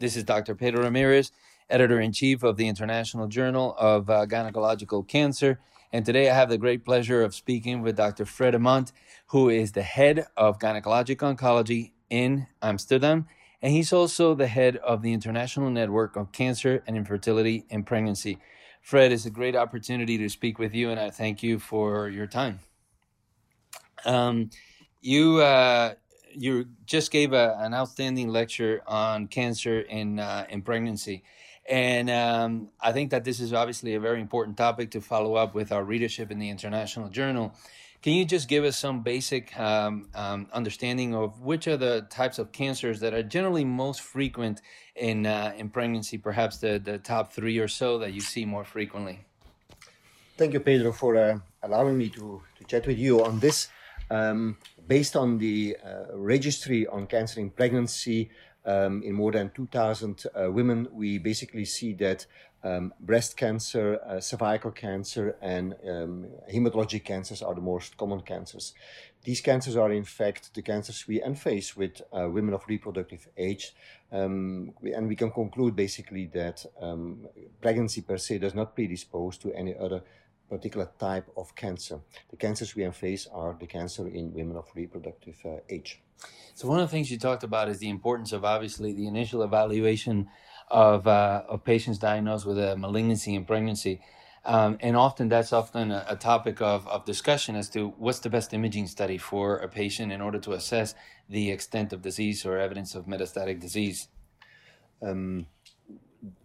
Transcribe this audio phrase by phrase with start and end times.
[0.00, 0.54] This is Dr.
[0.54, 1.30] Pedro Ramirez,
[1.68, 5.60] editor in chief of the International Journal of uh, Gynecological Cancer.
[5.92, 8.24] And today I have the great pleasure of speaking with Dr.
[8.24, 8.92] Fred Amant,
[9.26, 13.26] who is the head of gynecologic oncology in Amsterdam.
[13.60, 18.38] And he's also the head of the International Network of Cancer and Infertility and Pregnancy.
[18.80, 22.26] Fred, it's a great opportunity to speak with you, and I thank you for your
[22.26, 22.60] time.
[24.06, 24.48] Um,
[25.02, 25.92] you uh,
[26.32, 31.22] you just gave a, an outstanding lecture on cancer in uh, in pregnancy,
[31.68, 35.54] and um, I think that this is obviously a very important topic to follow up
[35.54, 37.54] with our readership in the International Journal.
[38.02, 42.38] Can you just give us some basic um, um, understanding of which are the types
[42.38, 44.62] of cancers that are generally most frequent
[44.96, 46.16] in uh, in pregnancy?
[46.16, 49.20] Perhaps the the top three or so that you see more frequently.
[50.38, 53.68] Thank you, Pedro, for uh, allowing me to to chat with you on this.
[54.10, 54.56] Um,
[54.90, 58.28] based on the uh, registry on cancer in pregnancy
[58.64, 62.26] um, in more than 2,000 uh, women, we basically see that
[62.64, 68.74] um, breast cancer, uh, cervical cancer, and um, hematologic cancers are the most common cancers.
[69.22, 73.72] These cancers are, in fact, the cancers we face with uh, women of reproductive age.
[74.10, 77.28] Um, and we can conclude basically that um,
[77.60, 80.02] pregnancy per se does not predispose to any other
[80.50, 82.00] particular type of cancer.
[82.30, 86.02] The cancers we face are the cancer in women of reproductive uh, age.
[86.54, 89.42] So one of the things you talked about is the importance of obviously the initial
[89.42, 90.28] evaluation
[90.68, 94.00] of, uh, of patients diagnosed with a malignancy in pregnancy.
[94.44, 98.30] Um, and often that's often a, a, topic of, of discussion as to what's the
[98.30, 100.94] best imaging study for a patient in order to assess
[101.28, 104.08] the extent of disease or evidence of metastatic disease.
[105.02, 105.46] Um,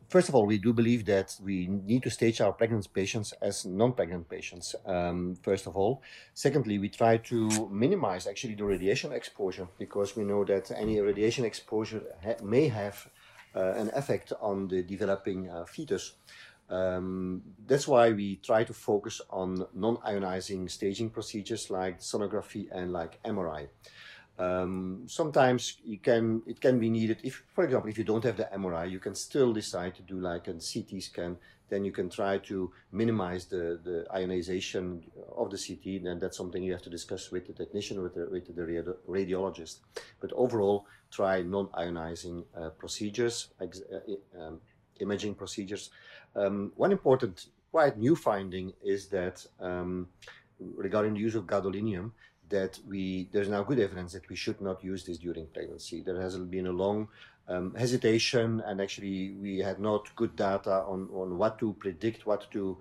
[0.08, 3.66] First of all, we do believe that we need to stage our pregnant patients as
[3.66, 6.04] non-pregnant patients, um, first of all.
[6.34, 11.44] Secondly, we try to minimize actually the radiation exposure because we know that any radiation
[11.44, 13.08] exposure ha may have
[13.56, 16.14] uh, an effect on the developing uh, fetus.
[16.70, 23.22] Um, that's why we try to focus on non-ionizing staging procedures like sonography and like
[23.24, 23.68] MRI.
[24.38, 28.38] Um, sometimes you can it can be needed if, for example, if you don't have
[28.38, 31.38] the MRI, you can still decide to do like a CT scan.
[31.68, 35.04] Then you can try to minimize the, the ionization
[35.36, 38.28] of the CT, and that's something you have to discuss with the technician, with the,
[38.30, 39.80] with the radiologist.
[40.20, 43.66] But overall, try non-ionizing uh, procedures, uh,
[44.40, 44.62] um,
[45.00, 45.90] imaging procedures.
[46.36, 50.08] Um, one important, quite new finding is that um,
[50.60, 52.12] regarding the use of gadolinium,
[52.50, 56.02] that we there's now good evidence that we should not use this during pregnancy.
[56.02, 57.08] There has been a long
[57.48, 62.50] um, hesitation, and actually we had not good data on on what to predict, what
[62.52, 62.78] to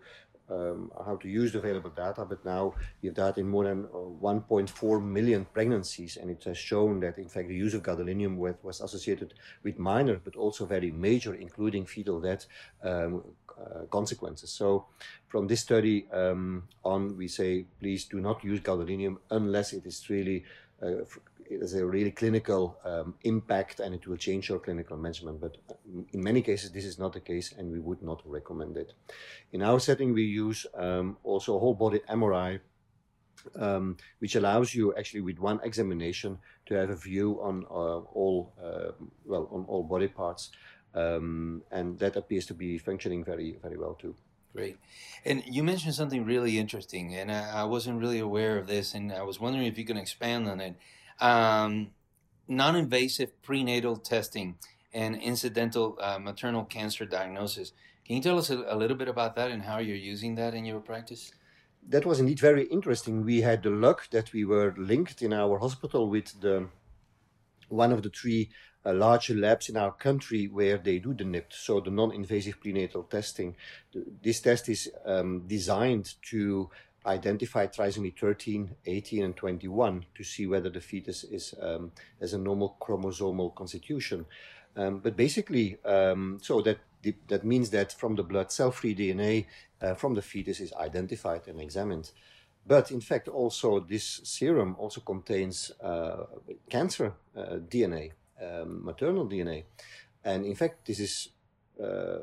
[0.50, 2.24] um, how to use the available data.
[2.24, 6.58] But now we have data in more than uh, 1.4 million pregnancies, and it has
[6.58, 10.90] shown that in fact the use of gadolinium was associated with minor but also very
[10.90, 12.46] major, including fetal death,
[12.82, 13.22] um,
[13.56, 14.50] uh, consequences.
[14.50, 14.86] So
[15.28, 20.10] from this study um, on, we say, please do not use gadolinium unless it is
[20.10, 20.44] really
[20.82, 21.04] uh,
[21.54, 25.40] it has a really clinical um, impact and it will change your clinical management.
[25.40, 25.56] But
[26.12, 28.92] in many cases, this is not the case and we would not recommend it.
[29.52, 32.60] In our setting, we use um, also whole body MRI,
[33.56, 38.52] um, which allows you actually with one examination to have a view on uh, all,
[38.62, 38.92] uh,
[39.24, 40.50] well, on all body parts.
[40.94, 44.14] Um, and that appears to be functioning very, very well too.
[44.54, 44.78] Great.
[45.24, 49.12] And you mentioned something really interesting, and I, I, wasn't really aware of this, and
[49.12, 50.76] I was wondering if you can expand on it.
[51.20, 51.90] Um,
[52.48, 54.56] non invasive prenatal testing
[54.92, 57.72] and incidental uh, maternal cancer diagnosis.
[58.06, 60.54] Can you tell us a, a little bit about that and how you're using that
[60.54, 61.32] in your practice?
[61.88, 63.24] That was indeed very interesting.
[63.24, 66.68] We had the luck that we were linked in our hospital with the
[67.68, 68.50] one of the three
[68.86, 73.02] uh, larger labs in our country where they do the NIPT, so the non-invasive prenatal
[73.02, 73.56] testing.
[74.22, 76.70] This test is um, designed to
[77.06, 82.38] identify trisomy 13, 18, and 21 to see whether the fetus is um, has a
[82.38, 84.26] normal chromosomal constitution.
[84.76, 86.78] Um, but basically, um, so that
[87.28, 89.46] that means that from the blood, cell-free DNA
[89.82, 92.10] uh, from the fetus is identified and examined.
[92.66, 96.24] But in fact, also this serum also contains uh,
[96.70, 98.12] cancer uh, DNA,
[98.42, 99.64] um, maternal DNA,
[100.24, 101.28] and in fact, this is
[101.82, 102.18] uh,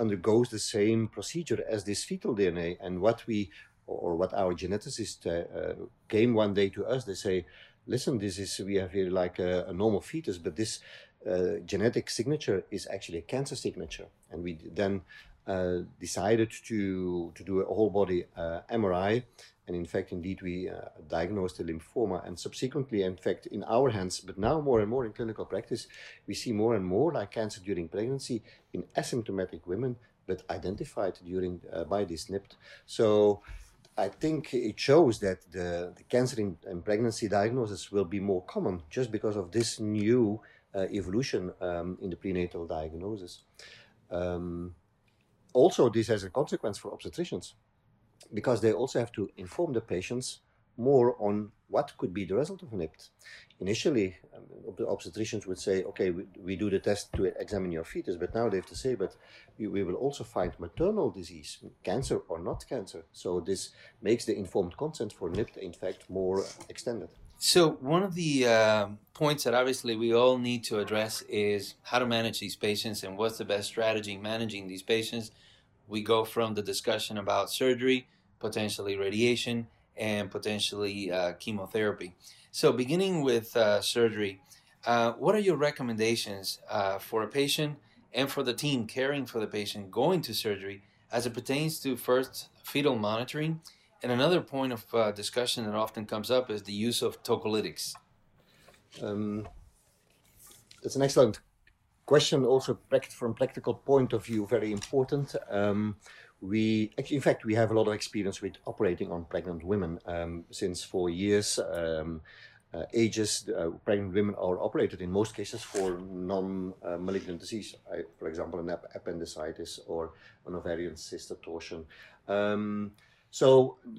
[0.00, 2.78] undergoes the same procedure as this fetal DNA.
[2.80, 3.50] And what we,
[3.86, 5.74] or what our geneticist uh, uh,
[6.08, 7.46] came one day to us, they say,
[7.86, 10.80] listen, this is, we have here like a, a normal fetus, but this
[11.28, 14.06] uh, genetic signature is actually a cancer signature.
[14.30, 15.02] And we then
[15.46, 19.24] uh, decided to, to do a whole body uh, MRI
[19.70, 23.88] and in fact, indeed, we uh, diagnosed the lymphoma, and subsequently, in fact, in our
[23.90, 25.86] hands, but now more and more in clinical practice,
[26.26, 29.94] we see more and more like cancer during pregnancy in asymptomatic women,
[30.26, 32.56] but identified during uh, by this NIPT.
[32.84, 33.42] So
[33.96, 38.42] I think it shows that the, the cancer in, in, pregnancy diagnosis will be more
[38.46, 40.40] common just because of this new
[40.74, 43.44] uh, evolution um, in the prenatal diagnosis.
[44.10, 44.74] Um,
[45.52, 47.52] also, this has a consequence for obstetricians
[48.32, 50.40] because they also have to inform the patients
[50.76, 53.10] more on what could be the result of NIPT.
[53.60, 54.42] Initially, um,
[54.76, 58.34] the obstetricians would say, okay, we, we, do the test to examine your fetus, but
[58.34, 59.14] now they have to say, but
[59.58, 63.04] we, we, will also find maternal disease, cancer or not cancer.
[63.12, 63.70] So this
[64.02, 67.10] makes the informed consent for NIPT, in fact, more extended.
[67.38, 71.98] So one of the uh, points that obviously we all need to address is how
[71.98, 75.30] to manage these patients and what's the best strategy managing these patients.
[75.90, 78.06] We go from the discussion about surgery,
[78.38, 79.66] potentially radiation,
[79.96, 82.14] and potentially uh, chemotherapy.
[82.52, 84.40] So, beginning with uh, surgery,
[84.86, 87.76] uh, what are your recommendations uh, for a patient
[88.14, 90.82] and for the team caring for the patient going to surgery
[91.12, 93.60] as it pertains to first fetal monitoring?
[94.02, 97.94] And another point of uh, discussion that often comes up is the use of tocolytics.
[99.02, 99.48] Um,
[100.82, 101.40] that's an excellent
[102.10, 102.76] question, also
[103.20, 105.36] from practical point of view, very important.
[105.48, 105.96] Um,
[106.50, 110.32] we in fact we have a lot of experience with operating on pregnant women um,
[110.50, 111.48] since four years.
[111.78, 112.20] Um,
[112.72, 115.86] uh, ages uh, pregnant women are operated in most cases for
[116.32, 120.02] non-malignant uh, disease I, for example an ap appendicitis or
[120.46, 121.80] an ovarian cyst torsion.
[122.28, 122.92] Um,
[123.40, 123.48] so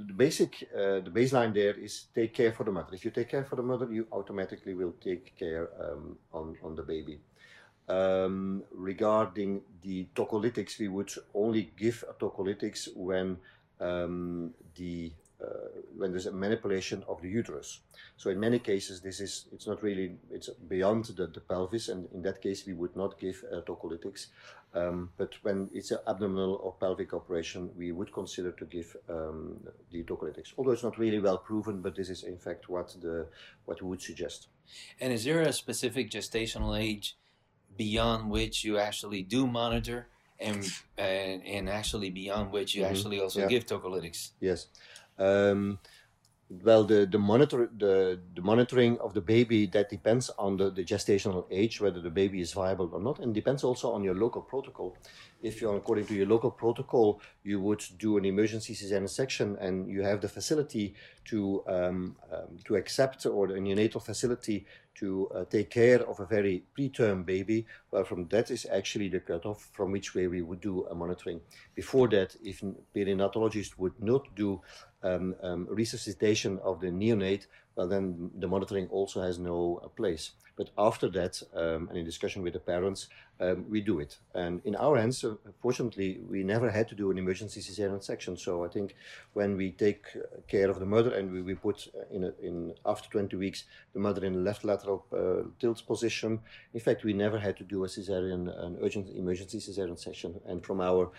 [0.10, 2.94] the basic uh, the baseline there is take care for the mother.
[2.98, 6.76] If you take care for the mother you automatically will take care um, on, on
[6.80, 7.18] the baby
[7.92, 13.38] um, regarding the tocolytics, we would only give a tocolytics when
[13.80, 15.12] um, the
[15.44, 17.80] uh, when there's a manipulation of the uterus.
[18.16, 22.08] So in many cases, this is it's not really it's beyond the, the pelvis, and
[22.14, 24.28] in that case, we would not give uh, tocolytics.
[24.74, 29.60] Um, but when it's an abdominal or pelvic operation, we would consider to give um,
[29.92, 30.54] the tocolytics.
[30.58, 33.28] Although it's not really well proven, but this is in fact what the
[33.66, 34.48] what we would suggest.
[35.02, 37.18] And is there a specific gestational age
[37.78, 40.08] beyond which you actually do monitor
[40.40, 42.92] and and, and actually beyond which you mm-hmm.
[42.92, 43.48] actually also yeah.
[43.48, 44.32] give tocolytics.
[44.40, 44.68] Yes.
[45.18, 45.80] Um,
[46.64, 50.84] well, the, the monitor the, the monitoring of the baby that depends on the, the
[50.84, 54.42] gestational age, whether the baby is viable or not, and depends also on your local
[54.42, 54.98] protocol.
[55.42, 59.90] If you're according to your local protocol, you would do an emergency cesarean section, and
[59.90, 60.94] you have the facility
[61.26, 64.66] to um, um, to accept or the neonatal facility
[65.02, 69.20] to uh, take care of a very preterm baby, well, from that is actually the
[69.20, 71.42] cutoff from which way we would do a monitoring.
[71.76, 72.62] Before that, if
[72.96, 74.62] perinatologist would not do
[75.04, 80.32] um, um, resuscitation of the neonate, well, then the monitoring also has no uh, place.
[80.58, 83.08] But after that, um, and in discussion with the parents,
[83.40, 84.18] um, we do it.
[84.36, 88.38] And in our hands, uh, fortunately, we never had to do an emergency cesarean section.
[88.38, 88.96] So I think
[89.34, 90.06] when we take
[90.48, 93.64] care of the mother and we, we put in, a, in after 20 weeks
[93.94, 96.40] the mother in a left lateral uh, tilt position,
[96.74, 100.40] in fact, we never had to do a cesarean, an urgent emergency cesarean section.
[100.46, 101.12] And from our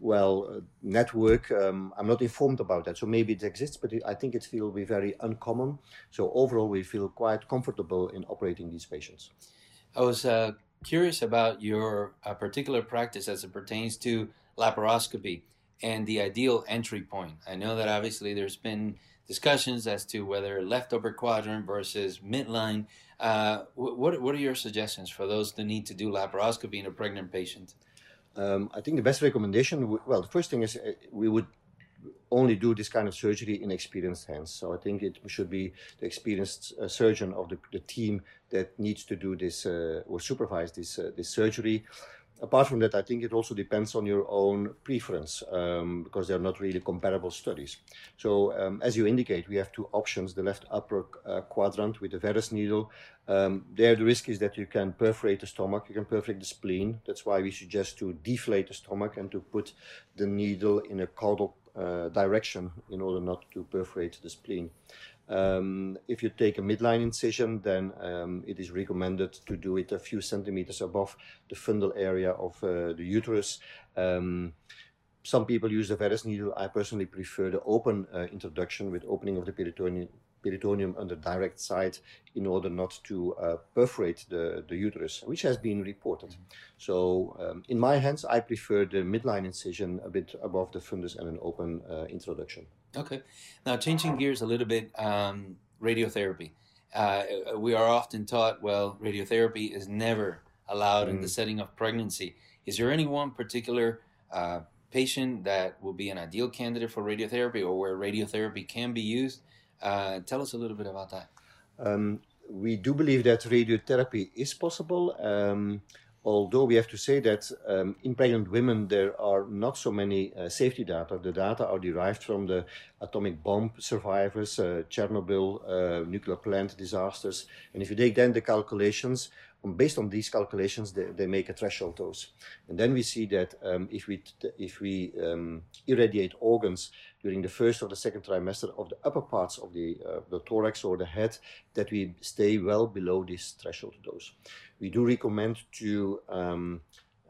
[0.00, 2.96] well uh, network um, i'm not informed about that.
[2.96, 5.78] So maybe it exists but i think it will be very uncommon.
[6.10, 9.30] So overall we feel quite comfortable in operating these patients.
[9.94, 10.52] I was uh,
[10.84, 15.42] curious about your uh, particular practice as it pertains to laparoscopy
[15.82, 17.34] and the ideal entry point.
[17.46, 22.86] I know that obviously there's been discussions as to whether left upper quadrant versus midline.
[23.18, 26.90] Uh, what, what are your suggestions for those that need to do laparoscopy in a
[26.90, 27.74] pregnant patient
[28.36, 31.46] um, I think the best recommendation, well, the first thing is uh, we would
[32.30, 34.50] only do this kind of surgery in experienced hands.
[34.50, 38.78] So I think it should be the experienced uh, surgeon of the, the, team that
[38.78, 41.84] needs to do this uh, or supervise this uh, this surgery
[42.42, 46.38] apart from that, I think it also depends on your own preference um, because they're
[46.38, 47.78] not really comparable studies.
[48.16, 52.12] So um, as you indicate, we have two options, the left upper uh, quadrant with
[52.12, 52.90] the Veress needle.
[53.28, 56.46] Um, there the risk is that you can perforate the stomach, you can perforate the
[56.46, 57.00] spleen.
[57.06, 59.72] That's why we suggest to deflate the stomach and to put
[60.16, 64.70] the needle in a caudal uh, direction in order not to perforate the spleen.
[65.30, 69.92] Um, if you take a midline incision, then um, it is recommended to do it
[69.92, 71.16] a few centimeters above
[71.48, 73.60] the fundal area of uh, the uterus.
[73.96, 74.54] Um,
[75.22, 76.52] some people use the Veress needle.
[76.56, 80.08] I personally prefer the open uh, introduction with opening of the peritoneum,
[80.42, 82.00] peritoneum under direct sight
[82.34, 86.34] in order not to uh, perforate the, the uterus, which has been reported.
[86.78, 91.16] So um, in my hands, I prefer the midline incision a bit above the fundus
[91.16, 92.66] and an open uh, introduction.
[92.96, 93.22] Okay.
[93.64, 96.50] Now, changing gears a little bit, um, radiotherapy.
[96.94, 97.22] Uh,
[97.56, 101.10] we are often taught, well, radiotherapy is never allowed mm.
[101.10, 101.30] in the mm.
[101.30, 102.36] setting of pregnancy.
[102.66, 104.00] Is there any one particular
[104.32, 109.00] uh, patient that will be an ideal candidate for radiotherapy or where radiotherapy can be
[109.00, 109.40] used?
[109.80, 111.28] Uh, tell us a little bit about that.
[111.78, 115.16] Um, we do believe that radiotherapy is possible.
[115.20, 115.82] Um,
[116.24, 120.32] although we have to say that um, in pregnant women there are not so many
[120.34, 121.18] uh, safety data.
[121.22, 122.66] The data are derived from the
[123.00, 127.46] atomic bomb survivors, uh, Chernobyl, uh, nuclear plant disasters.
[127.72, 129.30] And if you take then the calculations,
[129.76, 132.28] based on these calculations, they, they make a threshold dose.
[132.68, 134.22] And then we see that um, if we,
[134.58, 136.90] if we um, irradiate organs
[137.22, 140.40] during the first or the second trimester of the upper parts of the, uh, the
[140.40, 141.36] thorax or the head,
[141.74, 144.32] that we stay well below this threshold dose.
[144.80, 146.80] We do recommend to, um,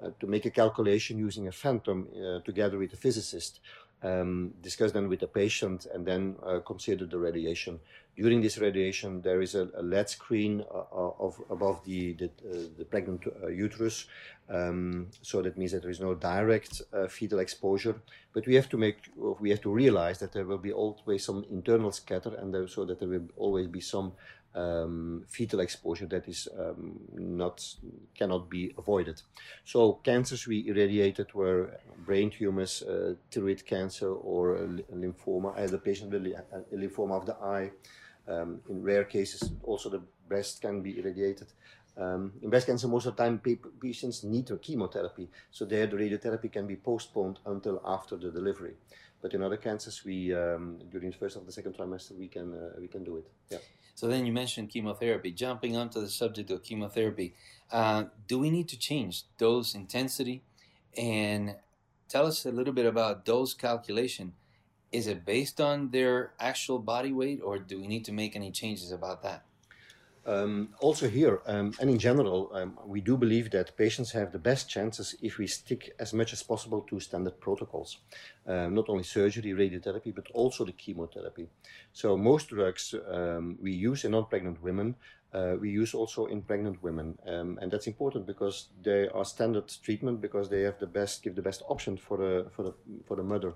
[0.01, 3.61] uh, to make a calculation using a phantom uh, together with a physicist
[4.03, 7.81] um, discuss them with the patient and then uh, consider the radiation.
[8.17, 12.27] During this radiation, there is a, a lead screen uh, uh, of above the the,
[12.27, 14.07] uh, the pregnant uterus,
[14.49, 17.95] um, so that means that there is no direct fetal exposure.
[18.33, 18.99] But we have to make
[19.41, 22.85] we have to realize that there will be always some internal scatter, and there, so
[22.85, 24.13] that there will always be some
[24.55, 27.65] um, fetal exposure that is um, not
[28.15, 29.23] cannot be avoided.
[29.65, 34.57] So cancers we irradiated were brain tumors, uh, thyroid cancer, or
[34.93, 35.57] lymphoma.
[35.57, 37.71] Had a patient with a lymphoma of the eye.
[38.29, 41.49] Um, in rare cases, also the breast can be irradiated.
[41.97, 43.41] Um, in breast cancer, most of the time
[43.81, 48.75] patients need chemotherapy, so there the radiotherapy can be postponed until after the delivery.
[49.21, 52.55] But in other cancers, we um, during the first or the second trimester, we can
[52.55, 53.27] uh, we can do it.
[53.51, 53.59] Yeah.
[54.01, 55.31] So then you mentioned chemotherapy.
[55.31, 57.35] Jumping onto the subject of chemotherapy,
[57.71, 60.41] uh, do we need to change dose intensity?
[60.97, 61.57] And
[62.09, 64.33] tell us a little bit about dose calculation.
[64.91, 68.51] Is it based on their actual body weight, or do we need to make any
[68.51, 69.45] changes about that?
[70.31, 74.39] Um, also here, um, and in general, um, we do believe that patients have the
[74.39, 77.99] best chances if we stick as much as possible to standard protocols.
[78.47, 81.49] Um, not only surgery, radiotherapy, but also the chemotherapy.
[81.93, 84.95] So most drugs um, we use in non-pregnant women,
[85.33, 87.19] uh, we use also in pregnant women.
[87.27, 91.35] Um, and that's important because they are standard treatment because they have the best, give
[91.35, 92.75] the best option for the, for the,
[93.07, 93.55] for the mother.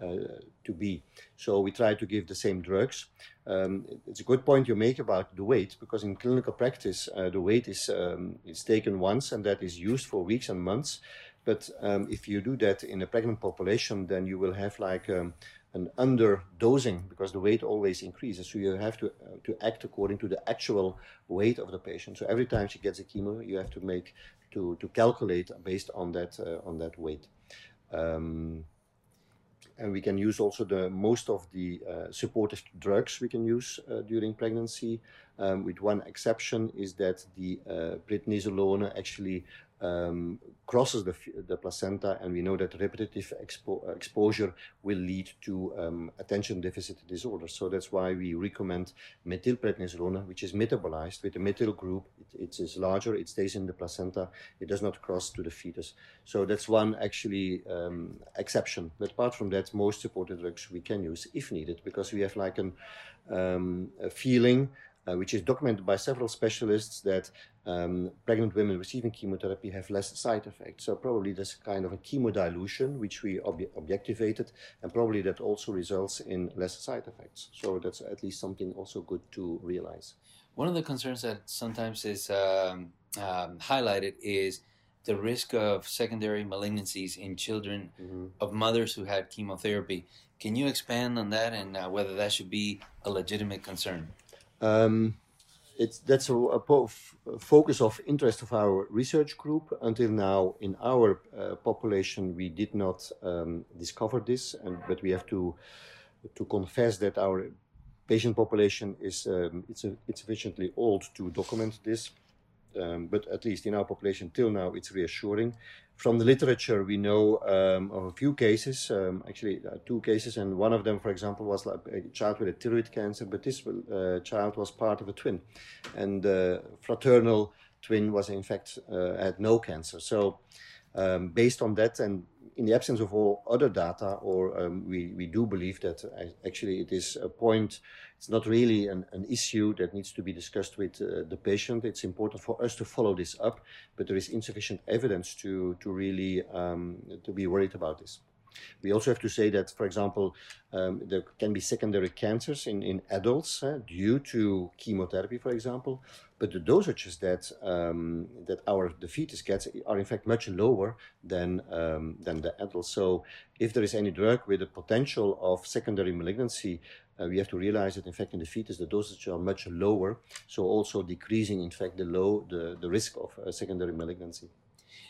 [0.00, 1.02] Uh, to be.
[1.36, 3.06] So we try to give the same drugs.
[3.46, 7.28] Um, it's a good point you make about the weight because in clinical practice uh,
[7.28, 11.00] the weight is um, taken once and that is used for weeks and months.
[11.44, 15.10] But um, if you do that in a pregnant population, then you will have like
[15.10, 15.34] um,
[15.74, 18.50] an underdosing because the weight always increases.
[18.50, 22.16] So you have to uh, to act according to the actual weight of the patient.
[22.16, 24.14] So every time she gets a chemo, you have to make
[24.52, 27.26] to to calculate based on that uh, on that weight.
[27.92, 28.64] Um,
[29.80, 33.80] and we can use also the most of the uh, supportive drugs we can use
[33.90, 35.00] uh, during pregnancy.
[35.38, 37.72] Um, with one exception is that the uh,
[38.06, 39.44] prednisolone actually
[39.80, 41.14] um, crosses the,
[41.48, 46.98] the placenta, and we know that repetitive expo exposure will lead to um, attention deficit
[47.08, 47.48] disorder.
[47.48, 48.92] So that's why we recommend
[49.26, 52.04] methylprednisolone, which is metabolized with the methyl group.
[52.20, 54.28] It, it is larger, it stays in the placenta,
[54.60, 55.94] it does not cross to the fetus.
[56.24, 58.90] So that's one actually um, exception.
[58.98, 62.36] But apart from that, most supportive drugs we can use if needed, because we have
[62.36, 62.72] like an,
[63.30, 64.68] um, a feeling
[65.08, 67.30] uh, which is documented by several specialists that
[67.66, 70.84] um, pregnant women receiving chemotherapy have less side effects.
[70.84, 74.52] So probably there's kind of a chemodilution, which we ob objectivated,
[74.82, 77.48] and probably that also results in less side effects.
[77.52, 80.14] So that's at least something also good to realize.
[80.54, 84.60] One of the concerns that sometimes is um, um, highlighted is
[85.04, 88.30] the risk of secondary malignancies in children mm -hmm.
[88.38, 90.06] of mothers who had chemotherapy.
[90.38, 94.08] Can you expand on that and uh, whether that should be a legitimate concern?
[94.60, 95.14] Um,
[95.78, 96.88] it's that's a, a,
[97.38, 99.72] focus of interest of our research group.
[99.80, 105.10] Until now, in our uh, population, we did not um, discover this, and but we
[105.10, 105.54] have to
[106.34, 107.46] to confess that our
[108.06, 112.10] patient population is um, it's a, it's sufficiently old to document this.
[112.78, 115.56] Um, but at least in our population till now, it's reassuring.
[115.96, 120.36] From the literature, we know um, of a few cases, um, actually uh, two cases,
[120.38, 123.42] and one of them, for example, was like a child with a thyroid cancer, but
[123.42, 125.40] this uh, child was part of a twin,
[125.96, 130.00] and the fraternal twin was in fact uh, had no cancer.
[130.00, 130.38] So,
[130.94, 132.24] um, based on that, and
[132.60, 136.26] in the absence of all other data, or um, we, we do believe that uh,
[136.46, 137.80] actually it is a point,
[138.18, 141.86] it's not really an, an issue that needs to be discussed with uh, the patient.
[141.86, 143.60] It's important for us to follow this up,
[143.96, 148.20] but there is insufficient evidence to, to really um, to be worried about this.
[148.82, 150.34] We also have to say that, for example,
[150.72, 156.02] um, there can be secondary cancers in, in adults uh, due to chemotherapy, for example,
[156.38, 160.96] but the dosages that um, that our the fetus gets are in fact much lower
[161.22, 162.90] than um, than the adults.
[162.90, 163.24] So,
[163.58, 166.80] if there is any drug with the potential of secondary malignancy,
[167.20, 169.66] uh, we have to realize that in fact in the fetus the dosages are much
[169.66, 174.48] lower, so also decreasing in fact the low the, the risk of uh, secondary malignancy.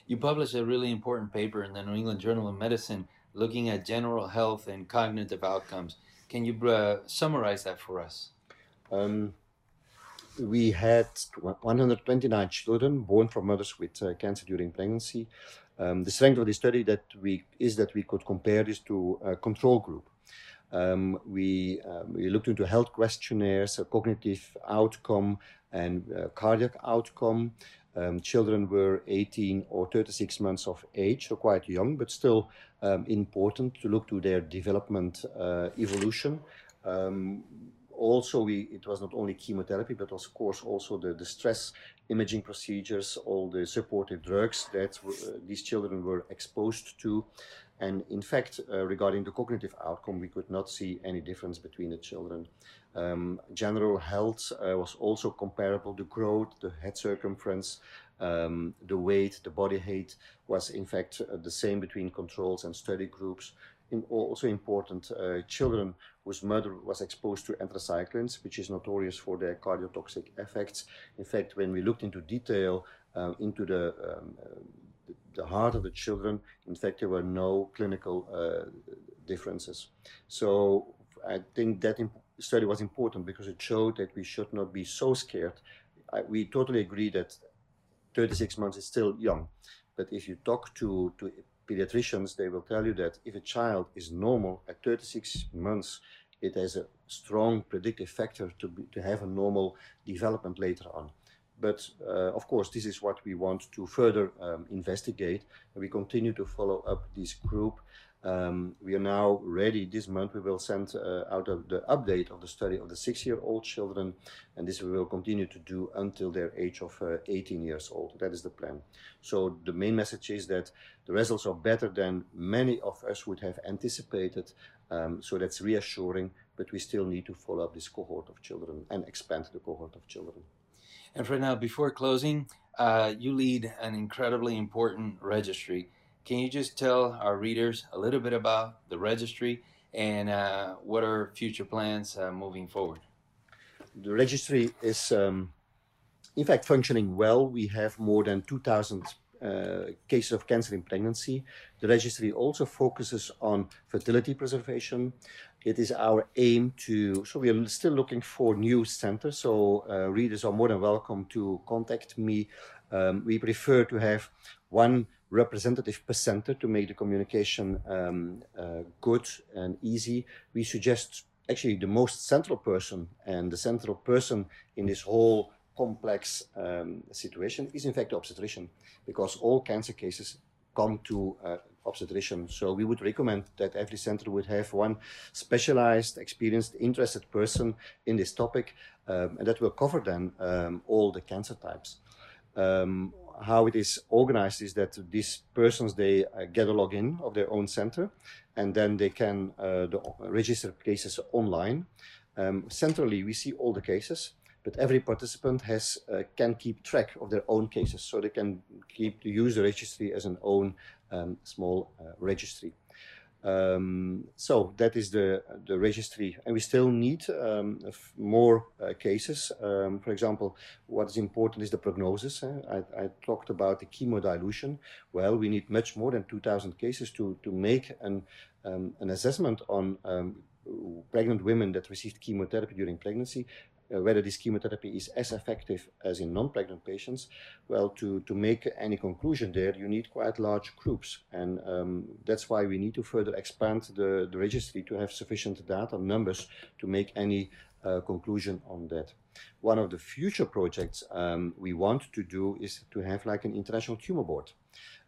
[0.06, 3.84] You published a really important paper in the New England Journal of Medicine looking at
[3.84, 5.96] general health and cognitive outcomes.
[6.28, 8.30] Can you uh, summarize that for us?
[8.90, 9.34] Um,
[10.38, 11.06] we had
[11.40, 15.26] 129 children born from mothers with uh, cancer during pregnancy.
[15.78, 19.18] Um, the strength of the study that we is that we could compare this to
[19.25, 20.08] a control group.
[20.72, 25.38] Um, we, um, we looked into health questionnaires, cognitive outcome,
[25.72, 27.52] and uh, cardiac outcome.
[27.97, 32.49] Um, children were 18 or 36 months of age, so quite young, but still
[32.82, 36.40] um, important to look to their development uh, evolution.
[36.85, 37.42] Um,
[38.00, 41.73] also, we, it was not only chemotherapy, but of course also the, the stress
[42.09, 47.25] imaging procedures, all the supportive drugs that uh, these children were exposed to.
[47.80, 51.90] And in fact, uh, regarding the cognitive outcome, we could not see any difference between
[51.90, 52.46] the children.
[52.94, 55.94] Um, general health uh, was also comparable.
[55.94, 57.80] The growth, the head circumference,
[58.20, 60.14] um, the weight, the body height
[60.46, 63.52] was in fact uh, the same between controls and study groups.
[63.92, 65.94] In also important, uh, children
[66.25, 70.84] whose mother was exposed to anthracyclines, which is notorious for their cardiotoxic effects.
[71.18, 72.84] In fact, when we looked into detail
[73.16, 74.34] um, into the, um,
[75.34, 78.70] the heart of the children, in fact, there were no clinical uh,
[79.26, 79.88] differences.
[80.28, 80.94] So
[81.28, 81.98] I think that
[82.38, 85.60] study was important because it showed that we should not be so scared.
[86.12, 87.36] I, we totally agree that
[88.14, 89.48] 36 months is still young,
[89.96, 91.30] but if you talk to, to
[91.68, 96.00] pediatricians, they will tell you that if a child is normal at 36 months,
[96.42, 99.76] it has a strong predictive factor to, be, to have a normal
[100.06, 101.10] development later on.
[101.60, 105.44] But uh, of course, this is what we want to further um, investigate.
[105.74, 107.80] We continue to follow up this group
[108.23, 109.86] um, we are now ready.
[109.86, 113.64] This month we will send uh, out the update of the study of the six-year-old
[113.64, 114.12] children,
[114.56, 118.18] and this we will continue to do until their age of uh, 18 years old.
[118.20, 118.82] That is the plan.
[119.23, 120.70] So the main message is that
[121.06, 124.52] the results are better than many of us would have anticipated.
[124.90, 128.84] Um, so that's reassuring, but we still need to follow up this cohort of children
[128.90, 130.42] and expand the cohort of children.
[131.14, 135.90] And for now, before closing, uh, you lead an incredibly important registry.
[136.25, 141.02] Can you just tell our readers a little bit about the registry and uh, what
[141.02, 143.00] are future plans uh, moving forward?
[143.94, 145.52] The registry is, um,
[146.36, 147.49] in fact, functioning well.
[147.49, 149.02] We have more than 2,000
[149.42, 151.44] uh, cases of cancer in pregnancy.
[151.80, 155.12] The registry also focuses on fertility preservation.
[155.62, 160.08] It is our aim to, so we are still looking for new centers, so uh,
[160.08, 162.49] readers are more than welcome to contact me.
[162.90, 164.30] Um, we prefer to have
[164.70, 170.25] one representative per center to make the communication um, uh, good and easy.
[170.54, 174.46] We suggest actually the most central person and the central person
[174.76, 178.68] in this whole complex um, situation is in fact the obstetrician
[179.06, 180.38] because all cancer cases
[180.75, 181.56] come to uh,
[181.87, 182.49] obstetrician.
[182.49, 184.97] So we would recommend that every center would have one
[185.33, 187.75] specialized, experienced, interested person
[188.06, 188.75] in this topic
[189.09, 191.97] um, and that will cover then um, all the cancer types.
[192.56, 197.35] Um, how it is organized is that these persons they uh, get a login of
[197.35, 198.11] their own center
[198.56, 201.87] and then they can uh, the, register cases online
[202.37, 204.33] um, centrally we see all the cases
[204.64, 208.62] but every participant has uh, can keep track of their own cases so they can
[208.88, 210.75] keep the user registry as an own
[211.10, 212.73] um, small uh, registry
[213.42, 217.80] um, so that is the the registry, and we still need um,
[218.18, 219.50] more uh, cases.
[219.62, 222.42] Um, for example, what is important is the prognosis.
[222.42, 222.52] Eh?
[222.70, 224.78] I, I, talked about the chemodilution.
[225.12, 228.23] Well, we need much more than 2,000 cases to to make an
[228.64, 230.36] um, an assessment on um,
[231.10, 233.46] pregnant women that received chemotherapy during pregnancy.
[233.94, 237.28] Uh, whether this chemotherapy is as effective as in non-pregnant patients,
[237.68, 241.18] well, to, to make any conclusion there, you need quite large groups.
[241.32, 245.66] And um, that's why we need to further expand the, the registry to have sufficient
[245.66, 246.48] data numbers
[246.78, 247.50] to make any
[247.84, 249.12] uh, conclusion on that.
[249.60, 253.54] One of the future projects um, we want to do is to have like an
[253.54, 254.52] international tumor board.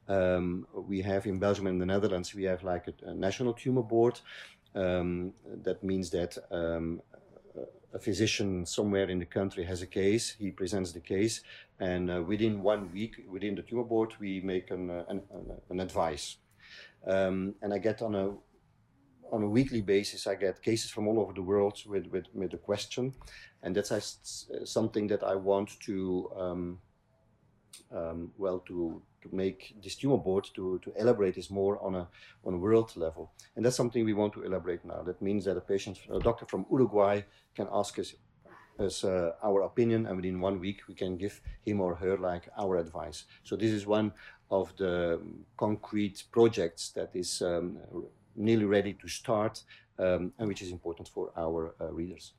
[0.09, 3.83] Um, we have in Belgium and the Netherlands, we have like a, a national tumor
[3.83, 4.21] board.
[4.75, 7.03] Um, that means that um,
[7.95, 11.43] a physician somewhere in the country has a case, he presents the case,
[11.79, 15.23] and uh, within one week, within the tumor board, we make an, uh, an,
[15.71, 16.37] an, advice.
[17.07, 18.33] Um, and I get on a
[19.33, 22.53] on a weekly basis, I get cases from all over the world with, with, with
[22.53, 23.15] a question.
[23.63, 26.79] And that's uh, something that I want to, um,
[27.95, 32.09] um, well, to, to make this tumor board to, to elaborate this more on a,
[32.45, 33.33] on a world level.
[33.57, 35.03] And that's something we want to elaborate now.
[35.03, 37.23] That means that a patient, a doctor from Uruguay
[37.55, 38.15] can ask us,
[38.79, 42.49] us uh, our opinion and within one week we can give him or her like
[42.59, 43.25] our advice.
[43.45, 44.13] So this is one
[44.51, 45.21] of the
[45.57, 47.79] concrete projects that is um,
[48.37, 49.63] nearly ready to start
[49.99, 52.33] um, and which is important for our uh, readers.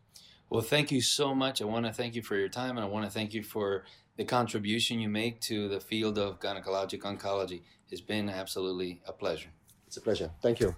[0.54, 1.64] Well, thank you so much.
[1.64, 3.86] I want to thank you for your time and I want to thank you for
[4.18, 7.64] the contribution you make to the field of gynecologic oncology.
[7.90, 9.50] It's been absolutely a pleasure.
[9.88, 10.30] It's a pleasure.
[10.44, 10.76] Thank you.